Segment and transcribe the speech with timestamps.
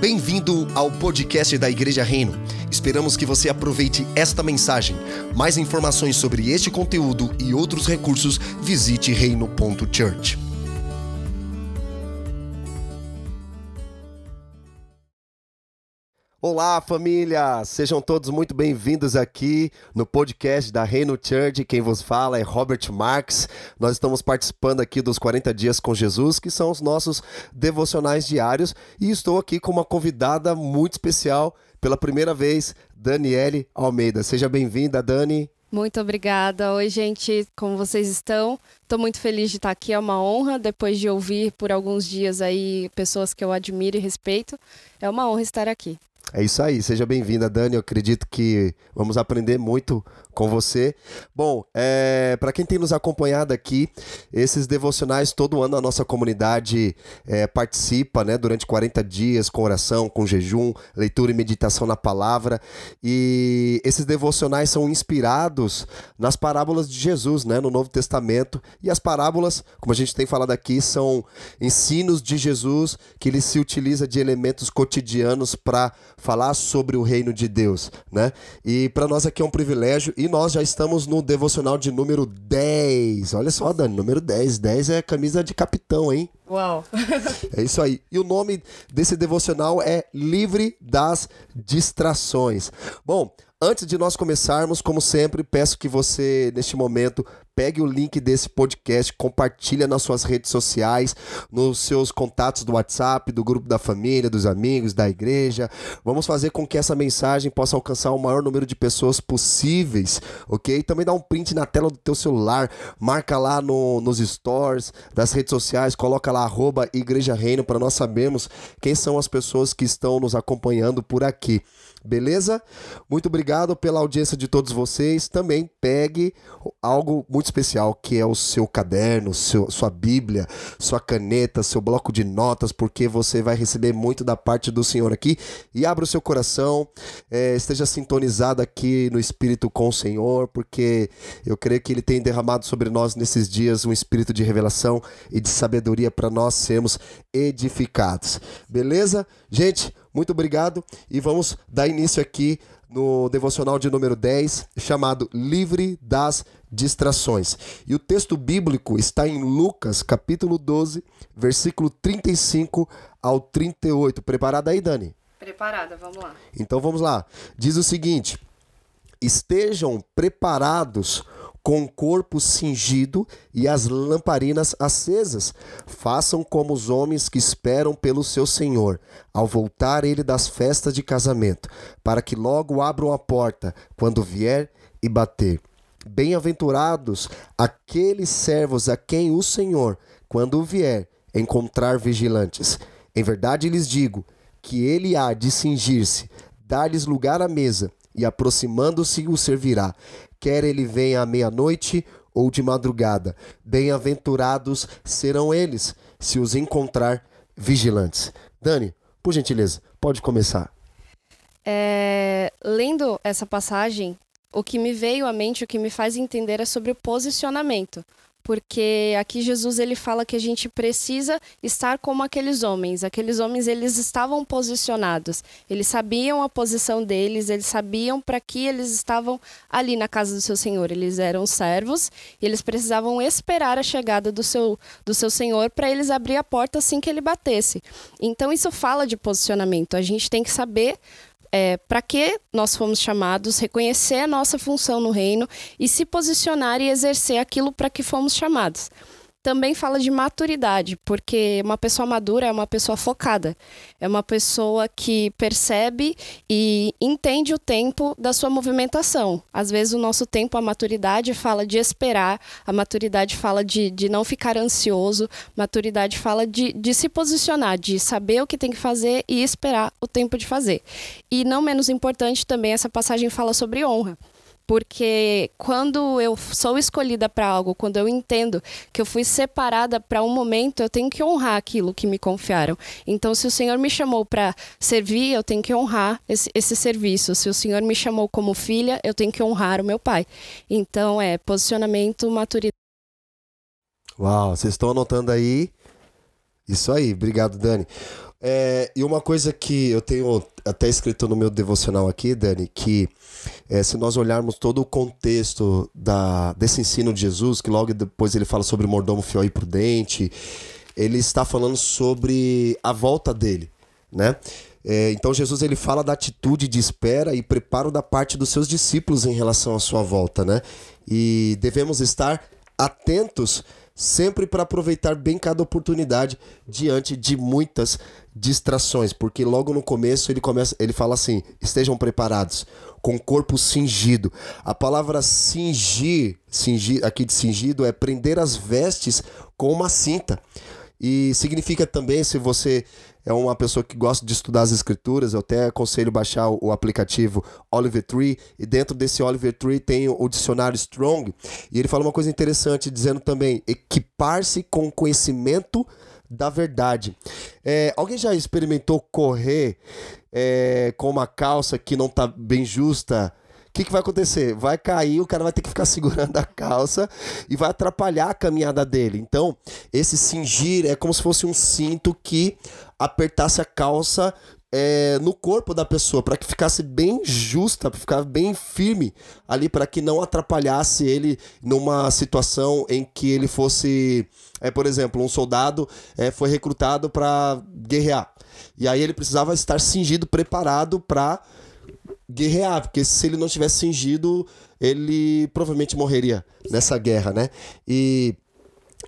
[0.00, 2.32] Bem-vindo ao podcast da Igreja Reino.
[2.70, 4.94] Esperamos que você aproveite esta mensagem.
[5.34, 10.47] Mais informações sobre este conteúdo e outros recursos, visite reino.church.
[16.40, 17.64] Olá, família!
[17.64, 21.64] Sejam todos muito bem-vindos aqui no podcast da Reino Church.
[21.64, 23.48] Quem vos fala é Robert Marks.
[23.76, 28.72] Nós estamos participando aqui dos 40 Dias com Jesus, que são os nossos devocionais diários,
[29.00, 34.22] e estou aqui com uma convidada muito especial pela primeira vez, Daniele Almeida.
[34.22, 35.50] Seja bem-vinda, Dani.
[35.72, 36.72] Muito obrigada.
[36.72, 38.60] Oi, gente, como vocês estão?
[38.80, 42.40] Estou muito feliz de estar aqui, é uma honra, depois de ouvir por alguns dias
[42.40, 44.56] aí pessoas que eu admiro e respeito.
[45.00, 45.98] É uma honra estar aqui.
[46.32, 47.76] É isso aí, seja bem-vinda, Dani.
[47.76, 50.94] Eu acredito que vamos aprender muito com você.
[51.34, 53.88] Bom, é, para quem tem nos acompanhado aqui,
[54.32, 56.94] esses devocionais todo ano a nossa comunidade
[57.26, 62.60] é, participa, né, durante 40 dias com oração, com jejum, leitura e meditação na palavra.
[63.02, 65.86] E esses devocionais são inspirados
[66.18, 68.62] nas parábolas de Jesus, né, no Novo Testamento.
[68.82, 71.24] E as parábolas, como a gente tem falado aqui, são
[71.58, 77.32] ensinos de Jesus que ele se utiliza de elementos cotidianos para falar sobre o reino
[77.32, 78.32] de Deus, né?
[78.64, 82.26] E para nós aqui é um privilégio e nós já estamos no devocional de número
[82.26, 83.32] 10.
[83.34, 84.58] Olha só, Dani, número 10.
[84.58, 86.28] 10 é camisa de capitão, hein?
[86.50, 86.84] Uau!
[87.56, 88.02] é isso aí.
[88.10, 92.70] E o nome desse devocional é Livre das Distrações.
[93.06, 97.26] Bom, Antes de nós começarmos, como sempre, peço que você, neste momento,
[97.58, 101.16] pegue o link desse podcast, compartilha nas suas redes sociais,
[101.50, 105.68] nos seus contatos do WhatsApp, do grupo da família, dos amigos, da igreja.
[106.04, 110.84] Vamos fazer com que essa mensagem possa alcançar o maior número de pessoas possíveis, ok?
[110.84, 115.32] Também dá um print na tela do teu celular, marca lá no, nos stores das
[115.32, 118.48] redes sociais, coloca lá arroba Igreja Reino para nós sabermos
[118.80, 121.60] quem são as pessoas que estão nos acompanhando por aqui.
[122.04, 122.62] Beleza?
[123.10, 125.28] Muito obrigado pela audiência de todos vocês.
[125.28, 126.32] Também pegue
[126.80, 130.46] algo muito especial, que é o seu caderno, seu, sua Bíblia,
[130.78, 135.12] sua caneta, seu bloco de notas, porque você vai receber muito da parte do Senhor
[135.12, 135.36] aqui.
[135.74, 136.88] E abra o seu coração,
[137.30, 141.10] é, esteja sintonizado aqui no Espírito com o Senhor, porque
[141.44, 145.40] eu creio que Ele tem derramado sobre nós nesses dias um espírito de revelação e
[145.40, 146.98] de sabedoria para nós sermos
[147.32, 148.40] edificados.
[148.68, 149.26] Beleza?
[149.50, 152.58] Gente, muito obrigado e vamos dar início aqui
[152.88, 157.56] no devocional de número 10, chamado Livre das Distrações.
[157.86, 161.04] E o texto bíblico está em Lucas, capítulo 12,
[161.36, 162.88] versículo 35
[163.22, 164.22] ao 38.
[164.22, 165.14] Preparada aí, Dani?
[165.38, 166.34] Preparada, vamos lá.
[166.58, 167.24] Então vamos lá.
[167.56, 168.38] Diz o seguinte:
[169.20, 171.24] Estejam preparados
[171.62, 175.52] com o corpo cingido e as lamparinas acesas.
[175.86, 178.98] Façam como os homens que esperam pelo seu Senhor,
[179.34, 181.68] ao voltar ele das festas de casamento,
[182.02, 184.70] para que logo abram a porta quando vier
[185.02, 185.60] e bater.
[186.06, 192.78] Bem-aventurados aqueles servos a quem o Senhor, quando vier, encontrar vigilantes.
[193.14, 194.24] Em verdade lhes digo
[194.62, 196.30] que ele há de cingir-se,
[196.64, 199.94] dar-lhes lugar à mesa, e aproximando-se o servirá
[200.40, 203.34] quer ele venha à meia-noite ou de madrugada.
[203.64, 207.24] Bem-aventurados serão eles, se os encontrar
[207.56, 208.32] vigilantes.
[208.60, 210.72] Dani, por gentileza, pode começar.
[211.64, 214.16] É, lendo essa passagem,
[214.52, 218.04] o que me veio à mente, o que me faz entender é sobre o posicionamento
[218.48, 223.04] porque aqui Jesus ele fala que a gente precisa estar como aqueles homens.
[223.04, 225.44] Aqueles homens eles estavam posicionados.
[225.68, 229.38] Eles sabiam a posição deles, eles sabiam para que eles estavam
[229.68, 230.90] ali na casa do seu Senhor.
[230.90, 232.10] Eles eram servos
[232.40, 236.42] e eles precisavam esperar a chegada do seu do seu Senhor para eles abrir a
[236.42, 237.82] porta assim que ele batesse.
[238.18, 239.94] Então isso fala de posicionamento.
[239.94, 240.96] A gente tem que saber
[241.52, 245.48] é, para que nós fomos chamados, reconhecer a nossa função no reino
[245.78, 248.90] e se posicionar e exercer aquilo para que fomos chamados
[249.42, 253.56] também fala de maturidade, porque uma pessoa madura é uma pessoa focada,
[254.00, 256.16] é uma pessoa que percebe
[256.50, 259.42] e entende o tempo da sua movimentação.
[259.52, 264.08] Às vezes, o nosso tempo, a maturidade fala de esperar, a maturidade fala de, de
[264.08, 268.76] não ficar ansioso, maturidade fala de, de se posicionar, de saber o que tem que
[268.76, 270.82] fazer e esperar o tempo de fazer.
[271.30, 274.18] E não menos importante também, essa passagem fala sobre honra
[274.68, 278.62] porque quando eu sou escolhida para algo, quando eu entendo
[278.92, 282.76] que eu fui separada para um momento, eu tenho que honrar aquilo que me confiaram.
[283.06, 287.34] Então, se o Senhor me chamou para servir, eu tenho que honrar esse, esse serviço.
[287.34, 290.26] Se o Senhor me chamou como filha, eu tenho que honrar o meu pai.
[290.68, 292.74] Então, é posicionamento, maturidade.
[294.20, 295.70] Uau, vocês estão anotando aí?
[296.68, 297.86] Isso aí, obrigado, Dani.
[298.40, 303.08] É, e uma coisa que eu tenho até escrito no meu devocional aqui, Dani, que
[303.68, 308.34] é, se nós olharmos todo o contexto da, desse ensino de Jesus, que logo depois
[308.34, 310.30] ele fala sobre mordomo fiel e prudente,
[310.96, 313.70] ele está falando sobre a volta dele,
[314.12, 314.36] né?
[314.84, 318.68] É, então Jesus ele fala da atitude de espera e preparo da parte dos seus
[318.68, 320.62] discípulos em relação à sua volta, né?
[321.06, 322.42] E devemos estar
[322.76, 323.64] atentos
[323.98, 327.98] sempre para aproveitar bem cada oportunidade diante de muitas
[328.34, 332.64] distrações, porque logo no começo ele começa, ele fala assim: "Estejam preparados,
[333.02, 334.32] com corpo cingido".
[334.64, 339.20] A palavra cingir, cingir aqui de cingido é prender as vestes
[339.56, 340.40] com uma cinta.
[341.00, 342.84] E significa também, se você
[343.28, 347.44] é uma pessoa que gosta de estudar as escrituras, eu até aconselho baixar o, aplicativo
[347.70, 351.34] Oliver Tree, e dentro desse Oliver Tree tem o, dicionário Strong,
[351.70, 355.86] e ele fala uma coisa interessante, dizendo também, equipar-se com conhecimento
[356.28, 357.14] da verdade.
[357.62, 359.76] É, alguém já experimentou correr
[360.32, 363.30] é, com uma calça que não está bem justa?
[363.68, 364.54] O que, que vai acontecer?
[364.54, 367.08] Vai cair, o cara vai ter que ficar segurando a calça
[367.48, 369.18] e vai atrapalhar a caminhada dele.
[369.18, 369.56] Então,
[369.92, 372.56] esse cingir é como se fosse um cinto que
[372.98, 374.34] apertasse a calça
[374.70, 379.14] é, no corpo da pessoa, para que ficasse bem justa, para ficar bem firme
[379.46, 384.26] ali, para que não atrapalhasse ele numa situação em que ele fosse,
[384.60, 388.30] é, por exemplo, um soldado é, foi recrutado para guerrear.
[388.76, 391.40] E aí ele precisava estar cingido, preparado para
[392.30, 394.46] guerrear, porque se ele não tivesse cingido,
[394.80, 397.48] ele provavelmente morreria nessa guerra, né?
[397.86, 398.36] E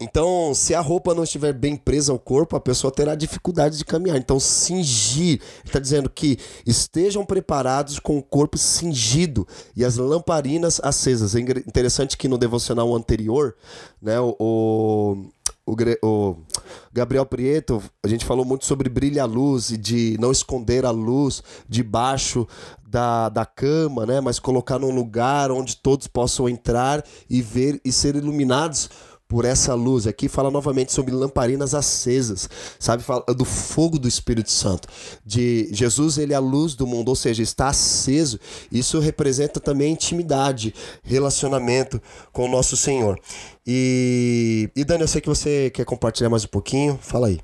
[0.01, 3.85] então, se a roupa não estiver bem presa ao corpo, a pessoa terá dificuldade de
[3.85, 4.17] caminhar.
[4.17, 5.43] Então, cingir.
[5.63, 9.47] Está dizendo que estejam preparados com o corpo cingido
[9.77, 11.35] e as lamparinas acesas.
[11.35, 13.55] É interessante que no devocional anterior,
[14.01, 15.31] né, o, o
[16.03, 16.37] o,
[16.93, 20.91] Gabriel Prieto, a gente falou muito sobre brilhar a luz e de não esconder a
[20.91, 22.47] luz debaixo
[22.91, 24.21] da, da cama, né?
[24.21, 28.91] Mas colocar num lugar onde todos possam entrar e ver e ser iluminados
[29.29, 30.09] por essa luz.
[30.09, 32.51] Aqui fala novamente sobre lamparinas acesas,
[32.81, 33.05] sabe?
[33.05, 34.89] Fala do fogo do Espírito Santo.
[35.25, 38.41] De Jesus, ele é a luz do mundo, ou seja, está aceso.
[38.73, 42.03] Isso representa também intimidade, relacionamento
[42.33, 43.21] com o nosso Senhor.
[43.65, 46.99] E, e Dani, eu sei que você quer compartilhar mais um pouquinho.
[47.01, 47.39] Fala aí.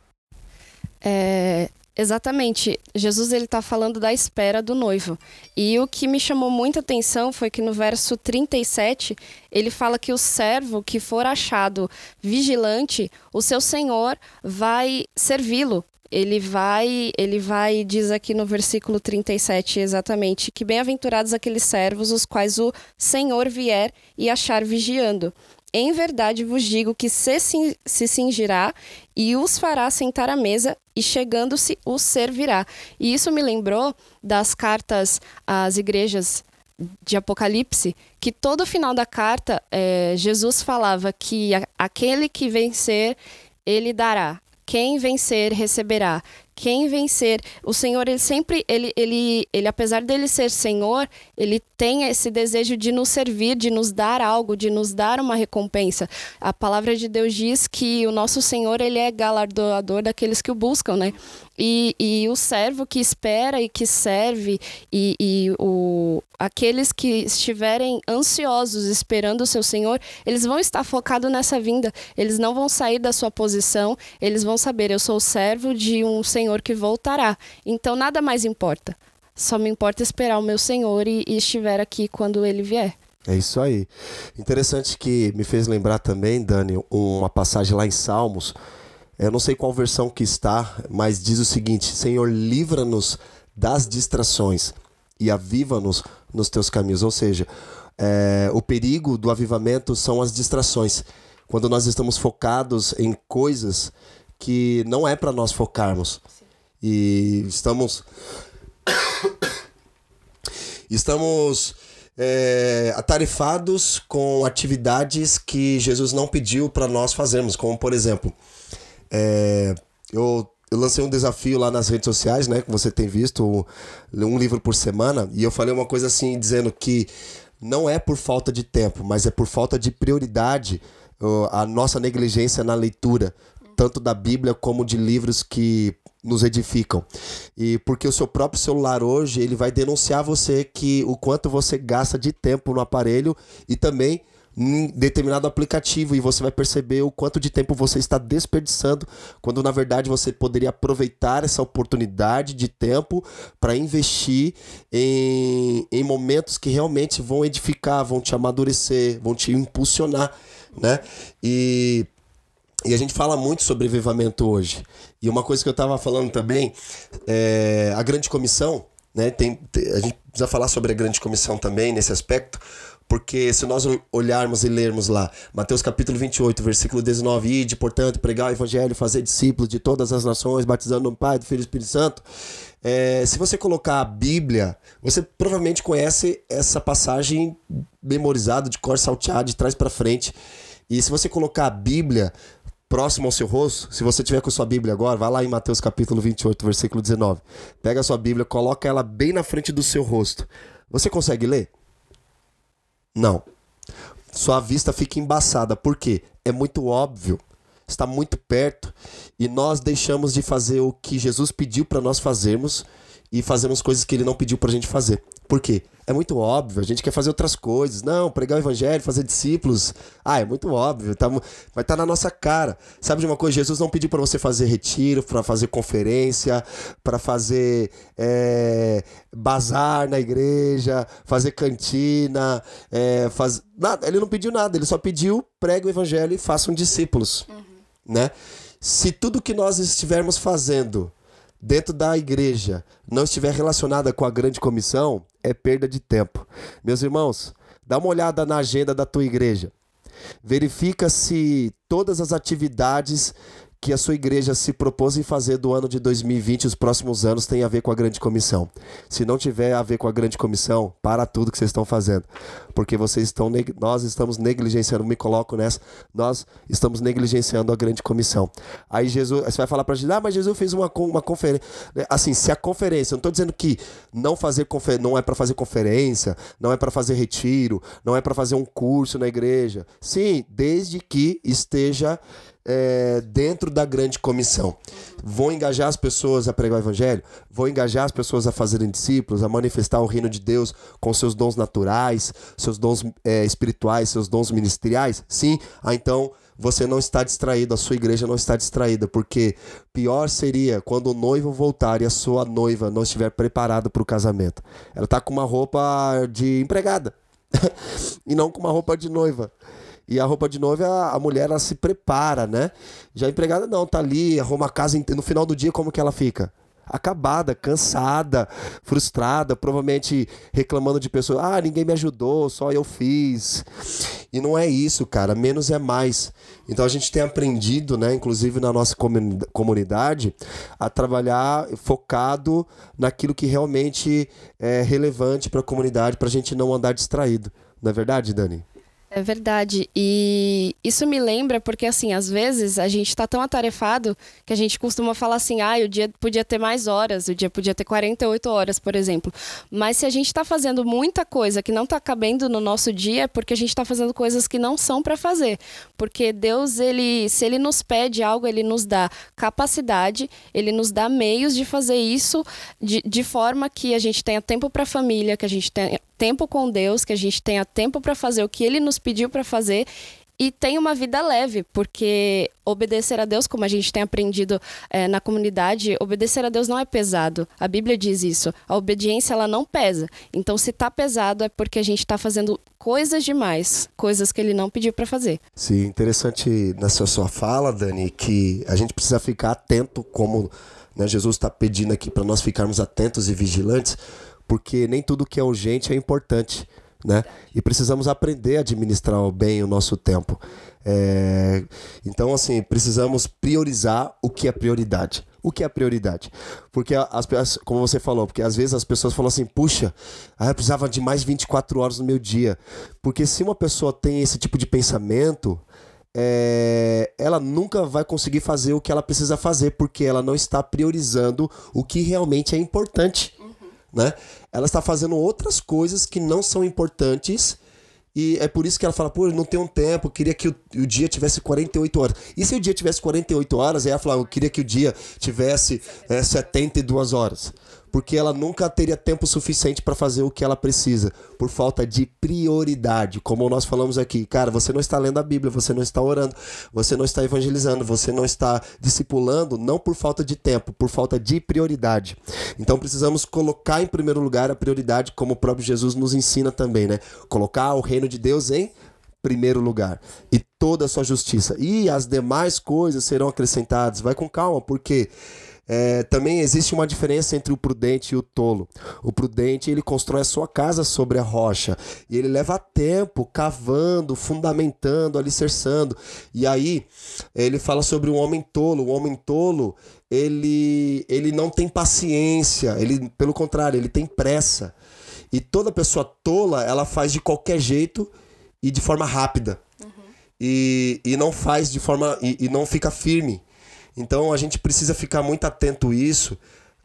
[1.01, 2.79] É, Exatamente.
[2.95, 5.19] Jesus ele está falando da espera do noivo.
[5.57, 9.17] E o que me chamou muita atenção foi que no verso 37
[9.51, 11.91] ele fala que o servo que for achado
[12.21, 15.83] vigilante, o seu senhor vai servi-lo.
[16.11, 22.25] Ele vai, ele vai diz aqui no versículo 37 exatamente que bem-aventurados aqueles servos os
[22.25, 25.33] quais o Senhor vier e achar vigiando.
[25.78, 27.38] Em verdade vos digo que se,
[27.84, 28.73] se cingirá
[29.14, 32.67] e os fará sentar à mesa, e chegando-se os servirá.
[32.99, 36.43] E isso me lembrou das cartas às igrejas
[37.05, 43.14] de Apocalipse, que todo final da carta, é, Jesus falava que aquele que vencer,
[43.67, 44.40] ele dará.
[44.64, 46.23] Quem vencer receberá
[46.56, 47.41] quem vencer.
[47.62, 51.06] O Senhor, ele sempre, ele, ele, ele, apesar dele ser Senhor,
[51.37, 55.37] ele tem esse desejo de nos servir, de nos dar algo, de nos dar uma
[55.37, 56.08] recompensa.
[56.41, 60.55] A palavra de Deus diz que o nosso Senhor, ele é galardoador daqueles que o
[60.55, 61.12] buscam, né?
[61.58, 64.59] E, e o servo que espera e que serve,
[64.93, 71.31] e, e o, aqueles que estiverem ansiosos esperando o seu Senhor, eles vão estar focados
[71.31, 75.75] nessa vinda, eles não vão sair da sua posição, eles vão saber: eu sou servo
[75.75, 77.37] de um Senhor que voltará.
[77.65, 78.97] Então nada mais importa.
[79.35, 82.95] Só me importa esperar o meu Senhor e, e estiver aqui quando ele vier.
[83.26, 83.87] É isso aí.
[84.38, 88.55] Interessante que me fez lembrar também, Dani, uma passagem lá em Salmos
[89.19, 93.19] eu não sei qual versão que está, mas diz o seguinte: Senhor, livra-nos
[93.57, 94.75] das distrações
[95.19, 97.03] e aviva-nos nos teus caminhos.
[97.03, 97.47] Ou seja,
[97.97, 101.03] é, o perigo do avivamento são as distrações.
[101.49, 103.91] Quando nós estamos focados em coisas
[104.38, 106.21] que não é para nós focarmos.
[106.83, 108.04] E estamos.
[110.88, 111.75] estamos
[112.16, 118.33] é, atarefados com atividades que Jesus não pediu para nós fazermos, como por exemplo
[119.11, 119.75] é,
[120.12, 122.62] eu, eu lancei um desafio lá nas redes sociais, né?
[122.62, 123.66] Que você tem visto,
[124.12, 127.06] um livro por semana, e eu falei uma coisa assim, dizendo que
[127.61, 130.80] não é por falta de tempo, mas é por falta de prioridade
[131.50, 133.35] a nossa negligência na leitura,
[133.75, 137.04] tanto da Bíblia como de livros que nos edificam.
[137.56, 141.78] E porque o seu próprio celular hoje, ele vai denunciar você que o quanto você
[141.78, 143.37] gasta de tempo no aparelho
[143.68, 144.23] e também
[144.56, 149.06] em determinado aplicativo e você vai perceber o quanto de tempo você está desperdiçando,
[149.42, 153.23] quando na verdade você poderia aproveitar essa oportunidade de tempo
[153.61, 154.54] para investir
[154.90, 160.33] em, em momentos que realmente vão edificar, vão te amadurecer, vão te impulsionar,
[160.80, 161.00] né?
[161.42, 162.06] E
[162.85, 164.83] e a gente fala muito sobre avivamento hoje.
[165.21, 166.73] E uma coisa que eu estava falando também,
[167.26, 169.30] é a grande comissão, né?
[169.30, 169.59] Tem,
[169.95, 172.61] a gente precisa falar sobre a grande comissão também nesse aspecto,
[173.09, 178.50] porque se nós olharmos e lermos lá, Mateus capítulo 28, versículo 19, ide, portanto, pregar
[178.50, 181.66] o evangelho, fazer discípulos de todas as nações, batizando no Pai, do Filho e do
[181.66, 182.23] Espírito Santo.
[182.83, 187.56] É, se você colocar a Bíblia, você provavelmente conhece essa passagem
[188.02, 190.33] memorizada, de cor salteado, de trás para frente.
[190.88, 192.33] E se você colocar a Bíblia
[192.88, 195.81] próximo ao seu rosto, se você tiver com sua Bíblia agora, vai lá em Mateus
[195.81, 197.40] capítulo 28, versículo 19.
[197.83, 200.49] Pega a sua Bíblia, coloca ela bem na frente do seu rosto.
[200.90, 201.71] Você consegue ler?
[203.14, 203.43] Não.
[204.33, 205.75] Sua vista fica embaçada.
[205.75, 206.23] Por quê?
[206.45, 207.38] É muito óbvio.
[207.88, 208.93] Está muito perto
[209.38, 212.85] e nós deixamos de fazer o que Jesus pediu para nós fazermos
[213.33, 215.23] e fazemos coisas que ele não pediu para a gente fazer.
[215.49, 215.83] Por quê?
[216.09, 218.02] É muito óbvio, a gente quer fazer outras coisas.
[218.02, 219.92] Não, pregar o evangelho, fazer discípulos.
[220.25, 222.78] Ah, é muito óbvio, tá, vai estar tá na nossa cara.
[223.00, 223.56] Sabe de uma coisa?
[223.56, 226.62] Jesus não pediu para você fazer retiro, para fazer conferência,
[227.02, 229.02] para fazer é,
[229.35, 233.62] bazar na igreja, fazer cantina, é, faz...
[233.76, 234.06] nada.
[234.06, 237.47] Ele não pediu nada, ele só pediu pregue o evangelho e façam discípulos.
[237.49, 237.64] Uhum.
[238.14, 238.30] Né?
[238.80, 241.11] Se tudo que nós estivermos fazendo
[241.61, 246.47] dentro da igreja não estiver relacionada com a grande comissão, é perda de tempo.
[246.85, 247.55] Meus irmãos,
[247.87, 249.73] dá uma olhada na agenda da tua igreja.
[250.43, 253.35] Verifica se todas as atividades
[253.87, 257.25] que a sua igreja se propôs em fazer do ano de 2020 e os próximos
[257.25, 258.69] anos tem a ver com a grande comissão.
[259.09, 262.25] Se não tiver a ver com a grande comissão, para tudo que vocês estão fazendo,
[262.75, 263.49] porque vocês estão
[263.81, 265.78] nós estamos negligenciando, me coloco nessa,
[266.12, 268.50] nós estamos negligenciando a grande comissão.
[268.90, 271.62] Aí Jesus, você vai falar para gente, ah, mas Jesus fez uma, uma conferência.
[272.11, 273.78] Assim, se a conferência, eu não estou dizendo que
[274.12, 274.66] não fazer
[275.00, 278.64] não é para fazer conferência, não é para fazer retiro, não é para fazer um
[278.64, 279.87] curso na igreja.
[280.00, 282.19] Sim, desde que esteja
[282.66, 284.76] é, dentro da grande comissão.
[285.23, 289.42] Vou engajar as pessoas a pregar o evangelho, vou engajar as pessoas a fazerem discípulos,
[289.42, 294.28] a manifestar o reino de Deus com seus dons naturais, seus dons é, espirituais, seus
[294.28, 295.25] dons ministeriais.
[295.28, 299.54] Sim, ah, então você não está distraído, a sua igreja não está distraída, porque
[299.92, 304.06] pior seria quando o noivo voltar e a sua noiva não estiver preparada para o
[304.06, 304.62] casamento.
[304.94, 307.12] Ela está com uma roupa de empregada
[308.26, 309.52] e não com uma roupa de noiva.
[310.09, 312.71] E a roupa de noiva, a, a mulher, ela se prepara, né?
[313.15, 315.03] Já a empregada não, tá ali, arruma a casa.
[315.15, 316.53] No final do dia, como que ela fica?
[316.89, 318.49] acabada, cansada,
[318.83, 323.65] frustrada, provavelmente reclamando de pessoas: ah, ninguém me ajudou, só eu fiz.
[324.33, 326.33] E não é isso, cara, menos é mais.
[326.69, 328.95] Então a gente tem aprendido, né, inclusive na nossa
[329.53, 330.35] comunidade,
[330.79, 332.67] a trabalhar focado
[332.99, 337.51] naquilo que realmente é relevante para a comunidade, para a gente não andar distraído.
[337.83, 338.65] Não é verdade, Dani?
[339.16, 339.88] É verdade.
[339.96, 344.56] E isso me lembra porque, assim, às vezes a gente está tão atarefado que a
[344.56, 347.82] gente costuma falar assim: ah, o dia podia ter mais horas, o dia podia ter
[347.82, 349.32] 48 horas, por exemplo.
[349.70, 353.23] Mas se a gente está fazendo muita coisa que não está cabendo no nosso dia,
[353.23, 355.58] é porque a gente está fazendo coisas que não são para fazer.
[355.96, 361.08] Porque Deus, ele, se ele nos pede algo, ele nos dá capacidade, ele nos dá
[361.08, 362.44] meios de fazer isso
[362.78, 365.99] de, de forma que a gente tenha tempo para a família, que a gente tenha
[366.16, 369.28] tempo com Deus, que a gente tenha tempo para fazer o que ele nos pediu
[369.28, 369.87] para fazer
[370.38, 375.08] e tenha uma vida leve, porque obedecer a Deus, como a gente tem aprendido é,
[375.08, 377.49] na comunidade, obedecer a Deus não é pesado.
[377.58, 378.52] A Bíblia diz isso.
[378.68, 380.06] A obediência ela não pesa.
[380.32, 384.52] Então, se está pesado é porque a gente está fazendo coisas demais, coisas que Ele
[384.52, 385.40] não pediu para fazer.
[385.54, 390.50] Sim, interessante nessa sua fala, Dani, que a gente precisa ficar atento, como
[390.94, 393.96] né, Jesus está pedindo aqui para nós ficarmos atentos e vigilantes
[394.47, 396.69] porque nem tudo que é urgente é importante.
[397.05, 397.23] Né?
[397.55, 400.41] E precisamos aprender a administrar bem o nosso tempo.
[400.85, 401.62] É...
[402.05, 405.25] Então, assim, precisamos priorizar o que é prioridade.
[405.43, 406.33] O que é prioridade?
[406.73, 409.95] Porque as como você falou, porque às vezes as pessoas falam assim, puxa,
[410.37, 412.59] ah, eu precisava de mais 24 horas no meu dia.
[413.00, 415.61] Porque se uma pessoa tem esse tipo de pensamento,
[416.12, 420.62] é, ela nunca vai conseguir fazer o que ela precisa fazer, porque ela não está
[420.62, 423.35] priorizando o que realmente é importante
[423.97, 424.12] né?
[424.53, 427.59] Ela está fazendo outras coisas que não são importantes.
[428.15, 430.87] E é por isso que ela fala, pô, não tenho tempo, queria que o, o,
[430.87, 432.17] dia tivesse 48 horas.
[432.35, 434.95] E se o dia tivesse 48 horas, aí ela fala, eu queria que o dia
[435.19, 437.53] tivesse é, 72 horas.
[437.90, 442.07] Porque ela nunca teria tempo suficiente para fazer o que ela precisa, por falta de
[442.07, 443.21] prioridade.
[443.21, 446.35] Como nós falamos aqui, cara, você não está lendo a Bíblia, você não está orando,
[446.73, 451.19] você não está evangelizando, você não está discipulando, não por falta de tempo, por falta
[451.19, 452.16] de prioridade.
[452.59, 456.87] Então precisamos colocar em primeiro lugar a prioridade, como o próprio Jesus nos ensina também,
[456.87, 456.99] né?
[457.28, 458.73] Colocar o reino de Deus em
[459.23, 460.00] primeiro lugar
[460.31, 461.57] e toda a sua justiça.
[461.59, 464.00] E as demais coisas serão acrescentadas.
[464.00, 465.09] Vai com calma, porque
[465.68, 468.68] é, também existe uma diferença entre o prudente e o tolo.
[469.02, 471.76] O prudente ele constrói a sua casa sobre a rocha
[472.08, 475.96] e ele leva tempo cavando, fundamentando, alicerçando.
[476.32, 476.87] E aí
[477.35, 478.85] ele fala sobre o homem tolo.
[478.85, 479.75] O homem tolo
[480.08, 482.76] ele ele não tem paciência.
[482.78, 484.75] Ele pelo contrário ele tem pressa.
[485.32, 488.08] E toda pessoa tola ela faz de qualquer jeito
[488.62, 489.61] e de forma rápida.
[489.82, 489.90] Uhum.
[490.40, 492.16] E, e não faz de forma.
[492.23, 493.42] E, e, não fica firme.
[493.97, 496.38] Então a gente precisa ficar muito atento a isso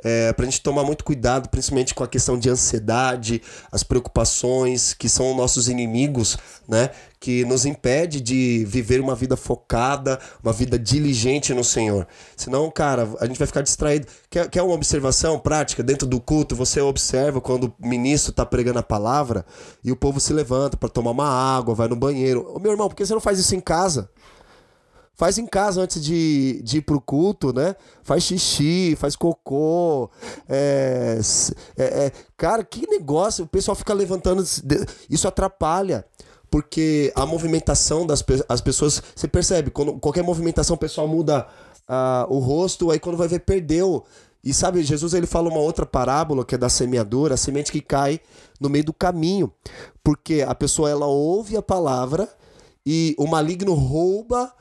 [0.04, 3.42] é, para a gente tomar muito cuidado, principalmente com a questão de ansiedade,
[3.72, 6.38] as preocupações que são nossos inimigos,
[6.68, 6.90] né?
[7.20, 12.08] Que nos impede de viver uma vida focada, uma vida diligente no Senhor.
[12.36, 14.08] Senão, cara, a gente vai ficar distraído.
[14.30, 15.84] Quer, quer uma observação prática?
[15.84, 19.46] Dentro do culto, você observa quando o ministro está pregando a palavra
[19.84, 22.52] e o povo se levanta para tomar uma água, vai no banheiro.
[22.56, 24.10] Ô, meu irmão, por que você não faz isso em casa?
[25.14, 27.76] Faz em casa antes de, de ir pro culto, né?
[28.02, 30.10] Faz xixi, faz cocô.
[30.50, 31.20] É,
[31.78, 33.46] é, é, cara, que negócio.
[33.46, 34.44] O pessoal fica levantando.
[35.10, 36.06] Isso atrapalha.
[36.50, 39.02] Porque a movimentação das as pessoas.
[39.16, 41.48] Você percebe, quando qualquer movimentação o pessoal muda
[41.88, 44.04] uh, o rosto, aí quando vai ver, perdeu.
[44.44, 47.80] E sabe, Jesus ele fala uma outra parábola que é da semeadura, a semente que
[47.80, 48.20] cai
[48.60, 49.52] no meio do caminho.
[50.04, 52.28] Porque a pessoa ela ouve a palavra
[52.86, 54.52] e o maligno rouba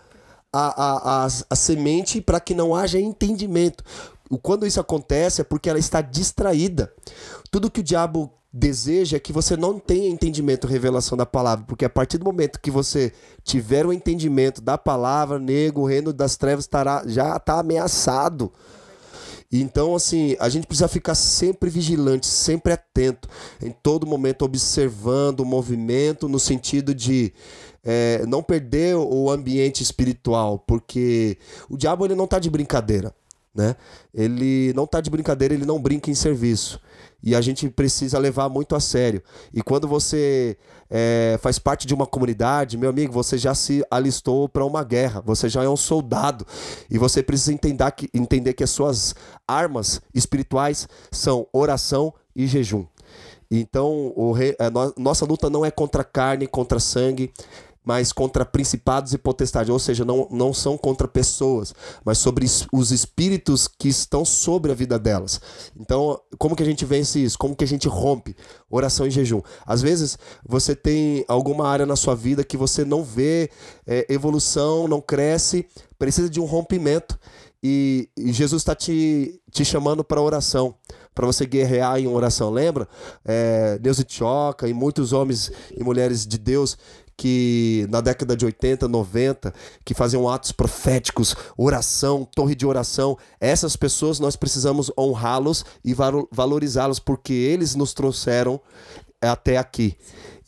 [0.53, 3.85] a, a, a, a semente para que não haja entendimento.
[4.43, 6.93] Quando isso acontece é porque ela está distraída.
[7.51, 11.85] Tudo que o diabo deseja é que você não tenha entendimento, revelação da palavra, porque
[11.85, 13.13] a partir do momento que você
[13.45, 18.53] tiver o entendimento da palavra, nego, o reino das trevas estará, já está ameaçado.
[19.53, 23.29] Então, assim, a gente precisa ficar sempre vigilante, sempre atento,
[23.61, 27.33] em todo momento observando o movimento, no sentido de
[27.85, 31.39] é, não perder o ambiente espiritual, porque
[31.69, 33.15] o diabo ele não está de brincadeira,
[33.55, 33.77] né?
[34.15, 36.81] Ele não está de brincadeira, ele não brinca em serviço.
[37.23, 39.23] E a gente precisa levar muito a sério.
[39.53, 40.57] E quando você
[40.89, 45.21] é, faz parte de uma comunidade, meu amigo, você já se alistou para uma guerra,
[45.21, 46.47] você já é um soldado.
[46.91, 49.15] E você precisa entender que, entender que as suas
[49.47, 52.87] armas espirituais são oração e jejum.
[53.51, 57.33] Então, o a no, nossa luta não é contra carne, contra sangue,
[57.85, 62.93] mas contra principados e potestades, ou seja, não, não são contra pessoas, mas sobre os
[62.93, 65.41] espíritos que estão sobre a vida delas.
[65.79, 67.39] Então, como que a gente vence isso?
[67.39, 68.37] Como que a gente rompe?
[68.69, 69.41] Oração e jejum.
[69.67, 73.51] Às vezes, você tem alguma área na sua vida que você não vê
[73.87, 75.67] é, evolução, não cresce,
[75.99, 77.19] precisa de um rompimento.
[77.63, 80.75] E, e Jesus está te, te chamando para oração,
[81.15, 82.51] para você guerrear em oração.
[82.51, 82.89] Lembra?
[83.25, 86.79] É, Deus te choca e muitos homens e mulheres de Deus
[87.21, 89.53] que na década de 80, 90,
[89.85, 93.15] que faziam atos proféticos, oração, torre de oração.
[93.39, 95.95] Essas pessoas nós precisamos honrá-los e
[96.33, 98.59] valorizá-los porque eles nos trouxeram
[99.21, 99.99] até aqui.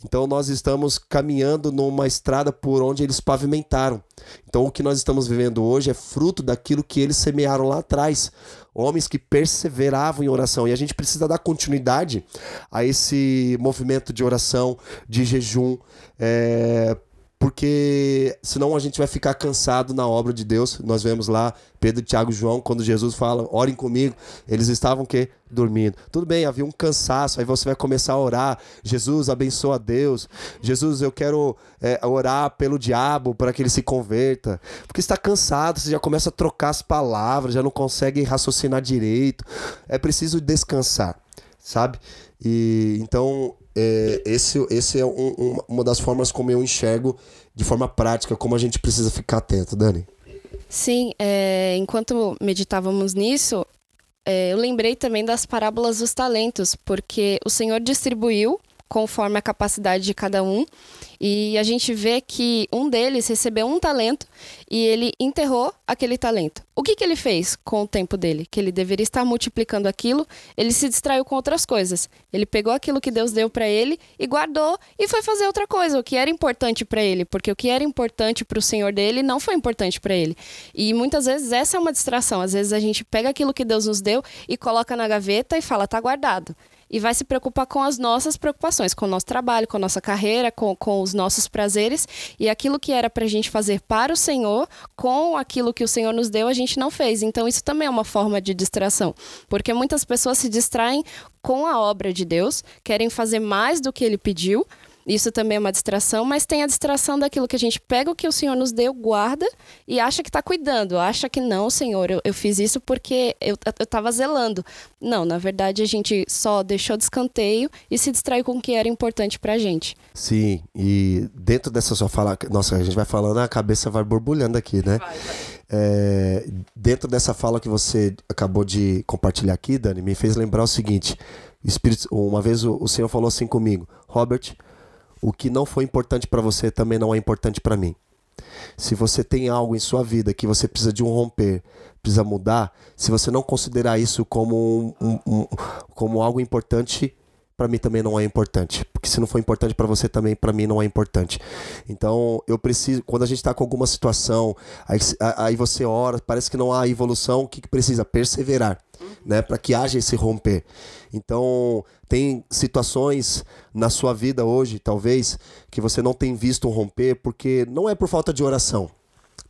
[0.02, 4.02] Então nós estamos caminhando numa estrada por onde eles pavimentaram.
[4.48, 8.32] Então o que nós estamos vivendo hoje é fruto daquilo que eles semearam lá atrás
[8.74, 10.66] homens que perseveravam em oração.
[10.66, 12.24] E a gente precisa dar continuidade
[12.70, 15.76] a esse movimento de oração, de jejum,
[16.18, 16.96] é,
[17.42, 20.78] porque senão a gente vai ficar cansado na obra de Deus.
[20.78, 24.14] Nós vemos lá Pedro, Tiago e João, quando Jesus fala, orem comigo,
[24.46, 25.96] eles estavam que dormindo.
[26.12, 28.59] Tudo bem, havia um cansaço, aí você vai começar a orar.
[28.85, 30.28] Jesus, abençoa Deus.
[30.61, 34.61] Jesus, eu quero é, orar pelo diabo para que ele se converta.
[34.87, 39.44] Porque está cansado, você já começa a trocar as palavras, já não consegue raciocinar direito.
[39.88, 41.18] É preciso descansar,
[41.59, 41.98] sabe?
[42.40, 47.16] E então é, esse, esse é um, um, uma das formas como eu enxergo
[47.54, 50.06] de forma prática como a gente precisa ficar atento, Dani.
[50.68, 53.66] Sim, é, enquanto meditávamos nisso,
[54.24, 58.58] é, eu lembrei também das parábolas dos talentos, porque o Senhor distribuiu
[58.92, 60.66] conforme a capacidade de cada um.
[61.18, 64.26] E a gente vê que um deles recebeu um talento
[64.70, 66.62] e ele enterrou aquele talento.
[66.76, 68.44] O que, que ele fez com o tempo dele?
[68.44, 70.26] Que ele deveria estar multiplicando aquilo,
[70.59, 72.07] ele se distraiu com outras coisas.
[72.31, 75.98] Ele pegou aquilo que Deus deu para ele e guardou e foi fazer outra coisa,
[75.98, 79.22] o que era importante para ele, porque o que era importante para o Senhor dele
[79.22, 80.37] não foi importante para ele.
[80.74, 82.42] E muitas vezes essa é uma distração.
[82.42, 85.62] Às vezes a gente pega aquilo que Deus nos deu e coloca na gaveta e
[85.62, 86.55] fala, tá guardado
[86.92, 90.00] e vai se preocupar com as nossas preocupações, com o nosso trabalho, com a nossa
[90.00, 92.07] carreira, com, com os nossos prazeres.
[92.38, 95.88] E aquilo que era para a gente fazer para o Senhor, com aquilo que o
[95.88, 97.22] Senhor nos deu, a gente não fez.
[97.22, 99.14] Então, isso também é uma forma de distração,
[99.48, 101.02] porque muitas pessoas se distraem
[101.40, 104.66] com a obra de Deus, querem fazer mais do que ele pediu
[105.06, 108.14] isso também é uma distração, mas tem a distração daquilo que a gente pega o
[108.14, 109.46] que o Senhor nos deu, guarda
[109.86, 110.98] e acha que está cuidando.
[110.98, 114.64] Acha que não, Senhor, eu, eu fiz isso porque eu estava zelando.
[115.00, 118.74] Não, na verdade a gente só deixou de escanteio e se distraiu com o que
[118.74, 119.96] era importante para a gente.
[120.14, 124.56] Sim, e dentro dessa sua fala, nossa, a gente vai falando, a cabeça vai borbulhando
[124.56, 124.98] aqui, né?
[124.98, 125.52] Vai, vai.
[125.74, 130.66] É, dentro dessa fala que você acabou de compartilhar aqui, Dani, me fez lembrar o
[130.66, 131.16] seguinte:
[131.64, 134.54] Espírito, uma vez o, o Senhor falou assim comigo, Robert,
[135.22, 137.94] o que não foi importante para você também não é importante para mim.
[138.76, 141.62] Se você tem algo em sua vida que você precisa de um romper,
[142.02, 145.46] precisa mudar, se você não considerar isso como, um, um, um,
[145.94, 147.14] como algo importante,
[147.56, 148.84] para mim também não é importante.
[148.92, 151.38] Porque se não for importante para você também, para mim não é importante.
[151.88, 154.98] Então, eu preciso, quando a gente está com alguma situação, aí,
[155.36, 158.04] aí, você ora, parece que não há evolução, o que, que precisa?
[158.04, 158.78] Perseverar,
[159.24, 159.42] né?
[159.42, 160.64] Para que haja esse romper.
[161.12, 165.38] Então, tem situações na sua vida hoje, talvez,
[165.70, 168.90] que você não tem visto um romper, porque não é por falta de oração.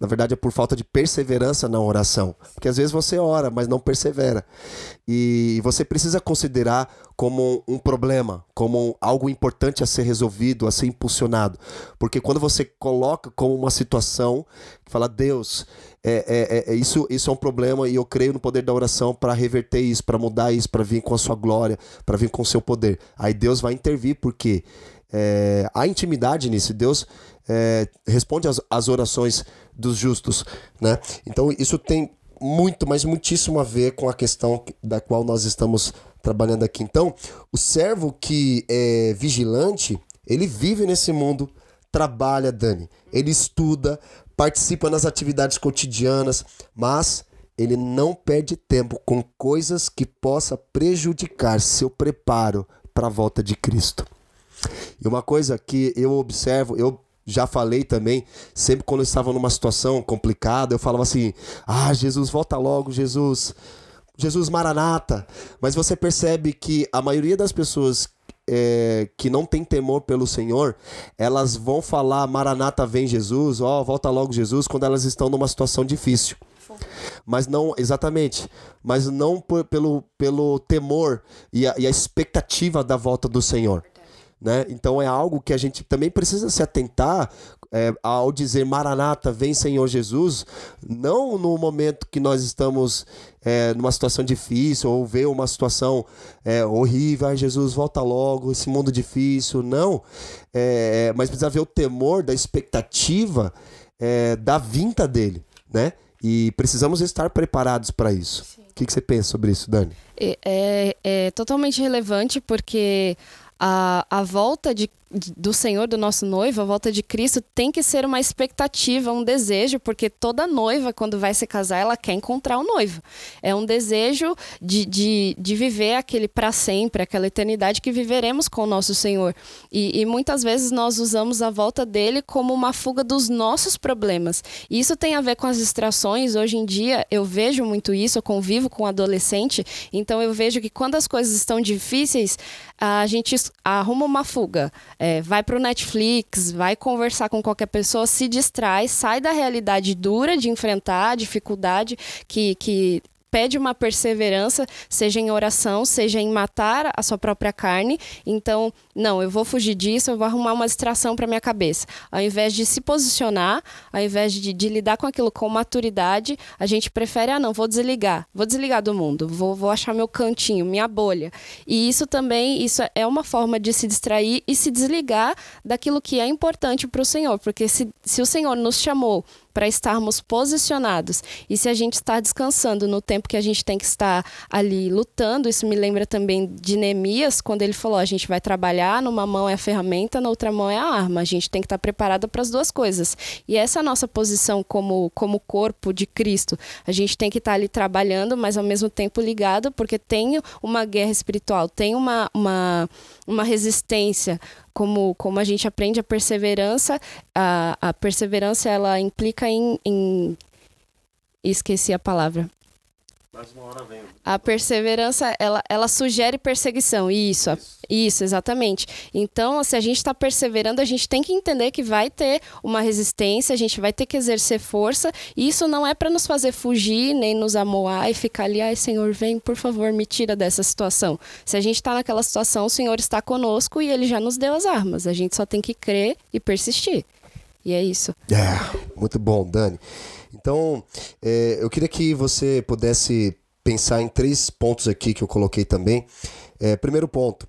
[0.03, 2.35] Na verdade, é por falta de perseverança na oração.
[2.55, 4.45] Porque às vezes você ora, mas não persevera.
[5.07, 10.87] E você precisa considerar como um problema, como algo importante a ser resolvido, a ser
[10.87, 11.57] impulsionado.
[12.01, 14.45] Porque quando você coloca como uma situação,
[14.87, 15.69] fala, Deus,
[16.03, 19.15] é, é, é, isso, isso é um problema e eu creio no poder da oração
[19.15, 22.43] para reverter isso, para mudar isso, para vir com a sua glória, para vir com
[22.43, 22.99] o seu poder.
[23.17, 24.65] Aí Deus vai intervir, porque
[25.13, 26.73] é, há intimidade nisso.
[26.73, 27.07] Deus
[27.53, 30.45] é, responde às, orações dos justos,
[30.81, 30.99] né?
[31.27, 32.11] Então isso tem
[32.41, 36.83] muito, mas muitíssimo a ver com a questão da qual nós estamos trabalhando aqui.
[36.83, 37.15] Então,
[37.53, 41.49] o servo que é vigilante, ele vive nesse mundo,
[41.91, 44.01] trabalha, Dani, ele estuda,
[44.37, 47.25] participa nas atividades cotidianas, mas
[47.57, 53.55] ele não perde tempo com coisas que possa prejudicar seu preparo para a volta de
[53.55, 54.07] Cristo.
[55.01, 59.51] E uma coisa que eu observo, eu já falei também, sempre quando eu estava numa
[59.51, 61.33] situação complicada, eu falava assim:
[61.67, 63.55] "Ah, Jesus, volta logo, Jesus.
[64.17, 65.27] Jesus Maranata".
[65.61, 68.09] Mas você percebe que a maioria das pessoas
[68.49, 70.77] é, que não tem temor pelo Senhor,
[71.17, 75.47] elas vão falar Maranata vem Jesus, ó, oh, volta logo Jesus, quando elas estão numa
[75.49, 76.37] situação difícil.
[77.25, 78.49] Mas não, exatamente,
[78.83, 83.85] mas não por, pelo, pelo temor e a, e a expectativa da volta do Senhor.
[84.43, 84.67] Né?
[84.69, 87.31] Então é algo que a gente também precisa se atentar
[87.73, 90.45] é, ao dizer Maranata, vem Senhor Jesus,
[90.87, 93.07] não no momento que nós estamos
[93.41, 96.05] é, numa situação difícil ou ver uma situação
[96.45, 100.03] é, horrível, ai Jesus, volta logo, esse mundo difícil, não.
[100.53, 103.55] É, mas precisa ver o temor da expectativa
[103.99, 105.93] é, da vinda dele, né?
[106.23, 108.45] E precisamos estar preparados para isso.
[108.71, 109.93] O que, que, você pensa sobre isso, Dani?
[110.17, 113.17] É, é, é totalmente relevante porque
[113.65, 114.91] a, a volta de
[115.37, 119.23] do Senhor, do nosso noivo, a volta de Cristo, tem que ser uma expectativa, um
[119.23, 123.03] desejo, porque toda noiva, quando vai se casar, ela quer encontrar o noivo.
[123.43, 128.63] É um desejo de, de, de viver aquele para sempre, aquela eternidade que viveremos com
[128.63, 129.35] o nosso Senhor.
[129.71, 134.43] E, e, muitas vezes nós usamos a volta dele como uma fuga dos nossos problemas.
[134.71, 136.35] E isso tem a ver com as distrações.
[136.35, 140.71] Hoje em dia, eu vejo muito isso, eu convivo com adolescente, então eu vejo que
[140.71, 142.39] quando as coisas estão difíceis,
[142.81, 148.07] a gente arruma uma fuga é, vai para o Netflix, vai conversar com qualquer pessoa,
[148.07, 153.03] se distrai, sai da realidade dura de enfrentar a dificuldade que, que
[153.33, 157.99] pede uma perseverança, seja em oração, seja em matar a sua própria carne.
[158.27, 161.87] Então, não, eu vou fugir disso, eu vou arrumar uma distração para minha cabeça.
[162.11, 166.67] Ao invés de se posicionar, ao invés de, de, lidar com aquilo com maturidade, a
[166.67, 170.67] gente prefere, ah, não, vou desligar, vou desligar do mundo, vou, vou achar meu cantinho,
[170.67, 171.33] minha bolha.
[171.67, 176.21] E isso também, isso é uma forma de se distrair e se desligar daquilo que
[176.21, 181.23] é importante para o Senhor, porque se, se o Senhor nos chamou para estarmos posicionados.
[181.49, 184.91] E se a gente está descansando no tempo que a gente tem que estar ali
[184.91, 189.27] lutando, isso me lembra também de Neemias, quando ele falou: a gente vai trabalhar, numa
[189.27, 191.21] mão é a ferramenta, na outra mão é a arma.
[191.21, 193.17] A gente tem que estar preparado para as duas coisas.
[193.47, 196.59] E essa é a nossa posição como, como corpo de Cristo.
[196.87, 200.85] A gente tem que estar ali trabalhando, mas ao mesmo tempo ligado, porque tem uma
[200.85, 202.89] guerra espiritual, tem uma, uma,
[203.27, 204.41] uma resistência
[204.73, 207.01] como, como a gente aprende a perseverança,
[207.35, 210.37] a, a perseverança ela implica em, em...
[211.45, 212.49] Esqueci a palavra.
[213.35, 214.03] Mais uma hora vem.
[214.23, 217.11] A perseverança, ela, ela sugere perseguição.
[217.11, 218.87] Isso, isso, isso exatamente.
[219.15, 222.83] Então, se a gente está perseverando, a gente tem que entender que vai ter uma
[222.83, 225.11] resistência, a gente vai ter que exercer força.
[225.35, 228.77] E isso não é para nos fazer fugir, nem nos amoar e ficar ali, ai,
[228.77, 231.19] Senhor, vem, por favor, me tira dessa situação.
[231.43, 234.53] Se a gente está naquela situação, o Senhor está conosco e ele já nos deu
[234.53, 235.07] as armas.
[235.07, 237.03] A gente só tem que crer e persistir.
[237.65, 238.15] E é isso.
[238.31, 239.79] É, muito bom, Dani.
[240.35, 240.83] Então,
[241.21, 246.07] é, eu queria que você pudesse pensar em três pontos aqui que eu coloquei também.
[246.59, 247.47] É, primeiro ponto,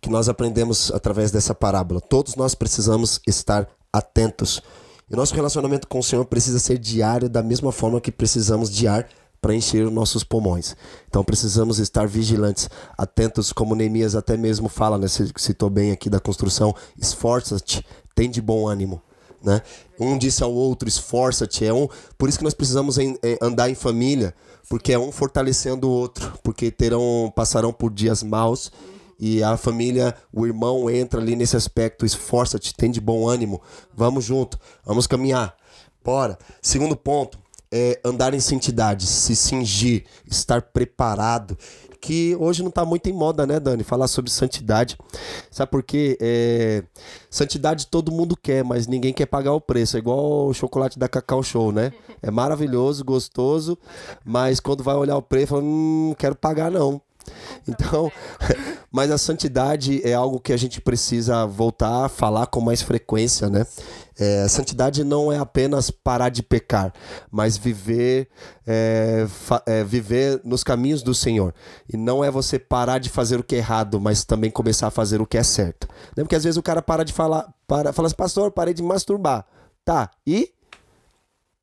[0.00, 4.62] que nós aprendemos através dessa parábola: todos nós precisamos estar atentos.
[5.10, 8.86] E nosso relacionamento com o Senhor precisa ser diário, da mesma forma que precisamos de
[8.86, 9.08] ar
[9.40, 10.76] para encher os nossos pulmões.
[11.08, 15.06] Então precisamos estar vigilantes, atentos, como Neemias até mesmo fala, né?
[15.08, 19.02] Citou bem aqui da construção: esforça-te, tem de bom ânimo
[19.42, 19.62] né?
[19.98, 21.64] Um disse ao outro, esforça-te.
[21.64, 24.34] É um, por isso que nós precisamos em, em, andar em família,
[24.68, 28.70] porque é um fortalecendo o outro, porque terão passarão por dias maus
[29.20, 33.60] e a família, o irmão entra ali nesse aspecto, esforça-te, tem de bom ânimo,
[33.94, 35.54] vamos junto, vamos caminhar.
[36.02, 36.38] Bora.
[36.62, 37.38] Segundo ponto,
[37.70, 41.56] é andar em santidade, se cingir, estar preparado
[42.00, 43.84] que hoje não está muito em moda, né, Dani?
[43.84, 44.96] Falar sobre santidade.
[45.50, 46.16] Sabe por quê?
[46.20, 46.82] É...
[47.28, 49.96] Santidade todo mundo quer, mas ninguém quer pagar o preço.
[49.96, 51.92] É igual o chocolate da Cacau Show, né?
[52.22, 53.78] É maravilhoso, gostoso,
[54.24, 57.00] mas quando vai olhar o preço, fala, hum, quero pagar não.
[57.66, 58.10] Então,
[58.90, 63.48] mas a santidade é algo que a gente precisa voltar a falar com mais frequência,
[63.48, 63.66] né?
[64.18, 66.92] É, santidade não é apenas parar de pecar,
[67.30, 68.28] mas viver,
[68.66, 69.26] é,
[69.64, 71.54] é, viver nos caminhos do Senhor.
[71.90, 74.90] E não é você parar de fazer o que é errado, mas também começar a
[74.90, 75.88] fazer o que é certo.
[76.14, 76.22] Né?
[76.22, 79.46] Porque às vezes o cara para de falar, para, fala assim, pastor, parei de masturbar.
[79.82, 80.52] Tá, e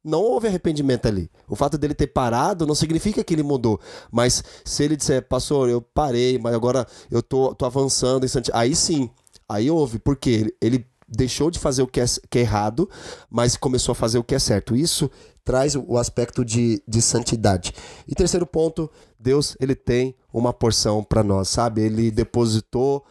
[0.03, 1.29] não houve arrependimento ali.
[1.47, 3.79] O fato dele ter parado não significa que ele mudou.
[4.11, 8.29] Mas se ele disser, pastor, eu parei, mas agora eu tô, tô avançando em.
[8.53, 9.09] Aí sim,
[9.47, 9.99] aí houve.
[9.99, 12.89] Porque ele, ele deixou de fazer o que é, que é errado,
[13.29, 14.75] mas começou a fazer o que é certo.
[14.75, 15.09] Isso
[15.47, 17.73] traz o aspecto de, de santidade.
[18.05, 21.83] E terceiro ponto, Deus ele tem uma porção para nós, sabe?
[21.83, 23.05] Ele depositou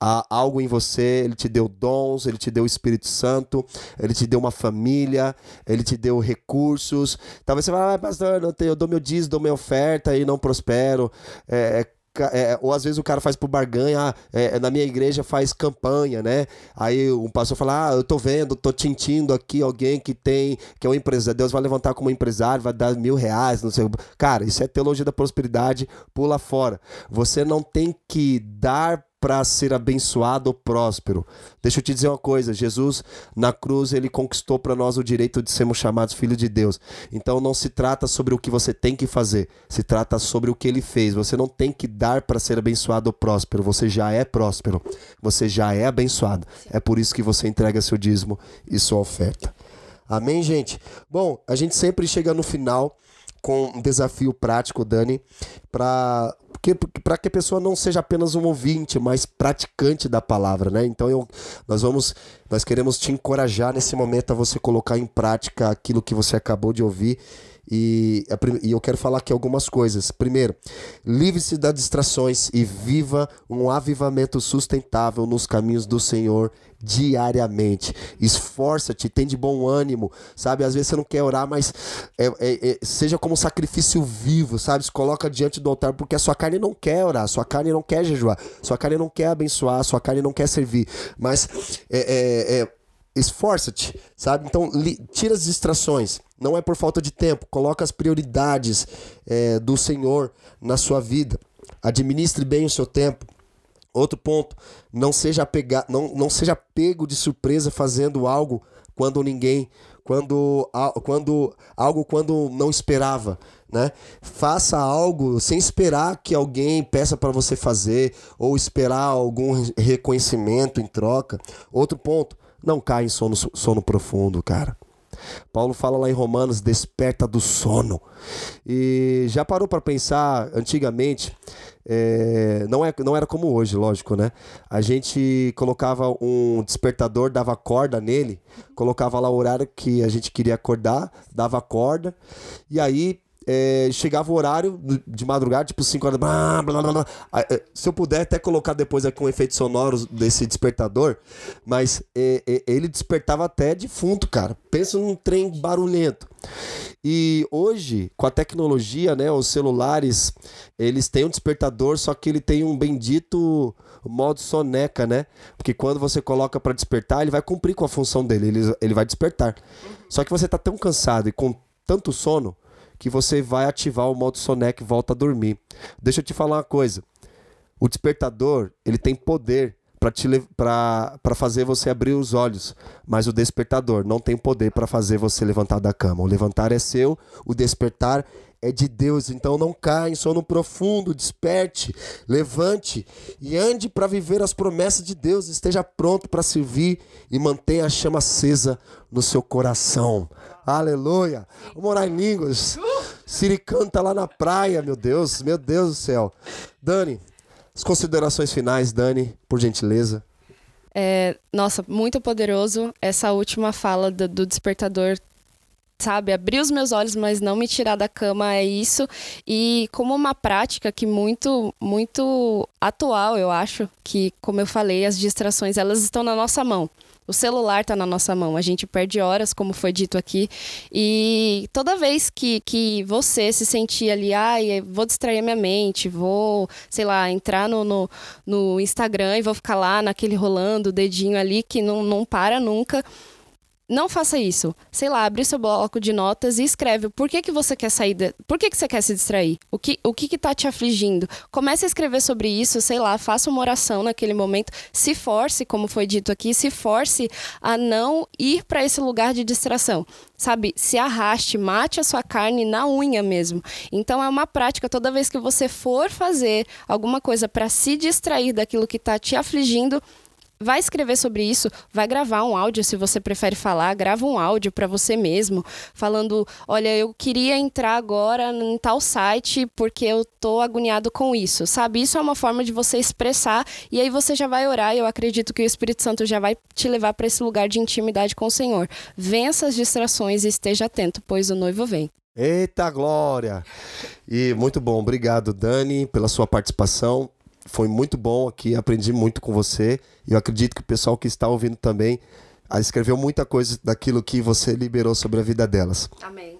[0.00, 3.62] ah, algo em você, ele te deu dons, ele te deu o Espírito Santo,
[4.02, 7.18] ele te deu uma família, ele te deu recursos.
[7.44, 10.24] Talvez você fale, ah, pastor, eu, tenho, eu dou meu dízimo, dou minha oferta e
[10.24, 11.12] não prospero.
[11.46, 11.86] É,
[12.20, 15.22] é é, ou às vezes o cara faz por barganha, ah, é, na minha igreja
[15.22, 16.46] faz campanha, né?
[16.76, 20.86] Aí um pastor fala, ah, eu tô vendo, tô tintindo aqui alguém que tem, que
[20.86, 23.88] é um empresário, Deus vai levantar como empresário, vai dar mil reais, não sei.
[24.18, 26.80] Cara, isso é teologia da prosperidade, pula fora.
[27.10, 31.24] Você não tem que dar para ser abençoado ou próspero.
[31.62, 33.04] Deixa eu te dizer uma coisa: Jesus,
[33.36, 36.80] na cruz, ele conquistou para nós o direito de sermos chamados filhos de Deus.
[37.12, 40.56] Então não se trata sobre o que você tem que fazer, se trata sobre o
[40.56, 41.14] que ele fez.
[41.14, 44.82] Você não tem que dar para ser abençoado ou próspero, você já é próspero,
[45.22, 46.44] você já é abençoado.
[46.68, 48.36] É por isso que você entrega seu dízimo
[48.68, 49.54] e sua oferta.
[50.08, 50.80] Amém, gente?
[51.08, 52.98] Bom, a gente sempre chega no final
[53.40, 55.20] com um desafio prático, Dani,
[55.70, 56.34] para
[57.02, 60.86] para que a pessoa não seja apenas um ouvinte, mas praticante da palavra, né?
[60.86, 61.26] Então eu,
[61.66, 62.14] nós vamos,
[62.48, 66.72] nós queremos te encorajar nesse momento a você colocar em prática aquilo que você acabou
[66.72, 67.18] de ouvir
[67.70, 68.26] e,
[68.62, 70.10] e eu quero falar aqui algumas coisas.
[70.10, 70.54] Primeiro,
[71.04, 76.50] livre-se das distrações e viva um avivamento sustentável nos caminhos do Senhor
[76.82, 77.94] diariamente.
[78.20, 80.64] Esforça-te, tem de bom ânimo, sabe?
[80.64, 81.72] Às vezes você não quer orar, mas
[82.18, 84.84] é, é, é, seja como um sacrifício vivo, sabe?
[84.84, 87.82] Se coloca diante do altar, porque a sua carne não quer orar, sua carne não
[87.82, 90.88] quer jejuar, sua carne não quer abençoar, sua carne não quer servir.
[91.16, 91.48] Mas
[91.88, 92.81] é, é, é
[93.14, 94.46] esforça-te, sabe?
[94.46, 96.20] Então, li, tira as distrações.
[96.40, 97.46] Não é por falta de tempo.
[97.50, 98.86] Coloca as prioridades
[99.26, 101.38] é, do Senhor na sua vida.
[101.82, 103.26] Administre bem o seu tempo.
[103.94, 104.56] Outro ponto,
[104.90, 108.62] não seja, pega, não, não seja pego de surpresa fazendo algo
[108.96, 109.68] quando ninguém,
[110.02, 110.68] quando,
[111.04, 113.38] quando algo quando não esperava,
[113.70, 113.92] né?
[114.22, 120.86] Faça algo sem esperar que alguém peça para você fazer ou esperar algum reconhecimento em
[120.86, 121.38] troca.
[121.70, 124.76] Outro ponto, não cai em sono, sono profundo, cara.
[125.52, 128.00] Paulo fala lá em Romanos: desperta do sono.
[128.66, 131.36] E já parou para pensar, antigamente,
[131.86, 134.30] é, não, é, não era como hoje, lógico, né?
[134.70, 138.40] A gente colocava um despertador, dava corda nele,
[138.74, 142.14] colocava lá o horário que a gente queria acordar, dava corda,
[142.70, 146.18] e aí é, chegava o horário de madrugada, tipo 5 horas.
[146.18, 147.06] Blá, blá, blá,
[147.50, 151.16] é, Se eu puder até colocar depois aqui um efeito sonoro desse despertador,
[151.64, 154.56] mas é, é, ele despertava até defunto, cara.
[154.70, 156.28] Pensa num trem barulhento.
[157.04, 160.32] E hoje, com a tecnologia, né, os celulares,
[160.78, 163.74] eles têm um despertador, só que ele tem um bendito
[164.04, 165.26] modo soneca, né?
[165.56, 168.94] Porque quando você coloca para despertar, ele vai cumprir com a função dele, ele, ele
[168.94, 169.56] vai despertar.
[170.08, 171.54] Só que você tá tão cansado e com
[171.86, 172.56] tanto sono
[173.02, 175.58] que você vai ativar o modo soneca e volta a dormir.
[176.00, 177.02] Deixa eu te falar uma coisa.
[177.80, 179.74] O despertador, ele tem poder
[180.56, 185.44] para fazer você abrir os olhos, mas o despertador não tem poder para fazer você
[185.44, 186.22] levantar da cama.
[186.22, 188.24] O levantar é seu, o despertar
[188.62, 189.30] é de Deus.
[189.30, 191.92] Então não caia em sono profundo, desperte,
[192.28, 193.04] levante
[193.40, 195.48] e ande para viver as promessas de Deus.
[195.48, 198.78] Esteja pronto para servir e mantenha a chama acesa
[199.10, 200.30] no seu coração.
[200.64, 201.46] Aleluia.
[201.74, 202.78] Vamos orar em línguas.
[203.32, 206.30] Siri canta lá na praia, meu Deus, meu Deus do céu.
[206.82, 207.18] Dani,
[207.74, 210.22] as considerações finais, Dani, por gentileza.
[210.94, 215.16] É, nossa, muito poderoso essa última fala do, do despertador
[215.98, 219.08] sabe, abrir os meus olhos, mas não me tirar da cama é isso.
[219.46, 225.18] E como uma prática que muito muito atual, eu acho, que como eu falei, as
[225.18, 226.90] distrações elas estão na nossa mão.
[227.26, 230.48] O celular está na nossa mão, a gente perde horas, como foi dito aqui.
[230.92, 236.08] E toda vez que, que você se sentir ali, ai, ah, vou distrair minha mente,
[236.08, 238.10] vou, sei lá, entrar no, no,
[238.44, 242.58] no Instagram e vou ficar lá naquele rolando o dedinho ali que não, não para
[242.58, 243.04] nunca
[243.92, 244.74] não faça isso.
[244.90, 248.14] Sei lá, abre seu bloco de notas e escreve por que, que você quer sair,
[248.14, 248.34] de...
[248.46, 249.58] por que, que você quer se distrair?
[249.70, 251.28] O que, o que que tá te afligindo?
[251.50, 255.86] Comece a escrever sobre isso, sei lá, faça uma oração naquele momento, se force, como
[255.86, 257.28] foi dito aqui, se force
[257.60, 260.06] a não ir para esse lugar de distração.
[260.36, 263.62] Sabe, se arraste, mate a sua carne na unha mesmo.
[263.92, 268.52] Então é uma prática toda vez que você for fazer alguma coisa para se distrair
[268.52, 270.02] daquilo que está te afligindo,
[270.62, 274.72] vai escrever sobre isso, vai gravar um áudio se você prefere falar, grava um áudio
[274.72, 280.60] para você mesmo, falando, olha, eu queria entrar agora em tal site porque eu tô
[280.60, 282.02] agoniado com isso, sabe?
[282.02, 285.06] Isso é uma forma de você expressar e aí você já vai orar e eu
[285.06, 288.46] acredito que o Espírito Santo já vai te levar para esse lugar de intimidade com
[288.46, 288.88] o Senhor.
[289.16, 292.10] Vença as distrações e esteja atento, pois o noivo vem.
[292.34, 293.62] Eita glória!
[294.26, 297.28] E muito bom, obrigado Dani pela sua participação
[297.66, 299.98] foi muito bom aqui, aprendi muito com você.
[300.26, 302.20] E eu acredito que o pessoal que está ouvindo também
[302.68, 306.08] ah, escreveu muita coisa daquilo que você liberou sobre a vida delas.
[306.22, 306.58] Amém.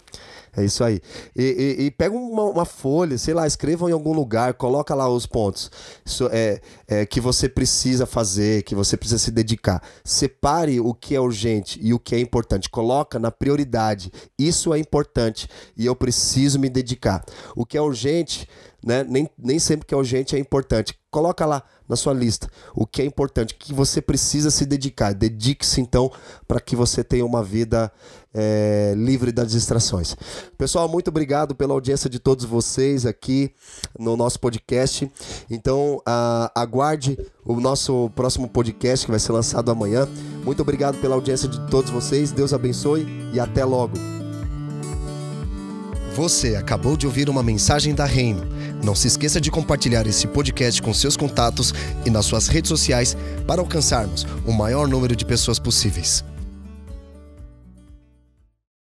[0.55, 1.01] É isso aí.
[1.35, 5.09] E, e, e pega uma, uma, folha, sei lá, escreva em algum lugar, coloca lá
[5.09, 5.71] os pontos
[6.05, 9.83] isso é, é, que você precisa fazer, que você precisa se dedicar.
[10.05, 12.69] Separe o que é urgente e o que é importante.
[12.69, 14.13] Coloca na prioridade.
[14.39, 17.25] Isso é importante e eu preciso me dedicar.
[17.57, 18.49] O que é urgente,
[18.85, 19.05] né?
[19.05, 20.99] Nem, nem sempre que é urgente é importante.
[21.11, 25.13] Coloca lá na sua lista o que é importante, que você precisa se dedicar.
[25.13, 26.11] Dedique-se então
[26.49, 27.93] para que você tenha uma vida
[28.35, 30.17] é, livre das distrações.
[30.57, 33.53] Pessoal, muito obrigado pela audiência de todos vocês aqui
[33.99, 35.11] no nosso podcast.
[35.51, 40.09] Então, uh, aguarde o nosso próximo podcast que vai ser lançado amanhã.
[40.45, 42.33] Muito obrigado pela audiência de todos vocês.
[42.33, 43.97] Deus abençoe e até logo.
[46.15, 48.43] Você acabou de ouvir uma mensagem da Reino.
[48.85, 51.73] Não se esqueça de compartilhar esse podcast com seus contatos
[52.05, 53.17] e nas suas redes sociais
[53.47, 56.23] para alcançarmos o maior número de pessoas possíveis.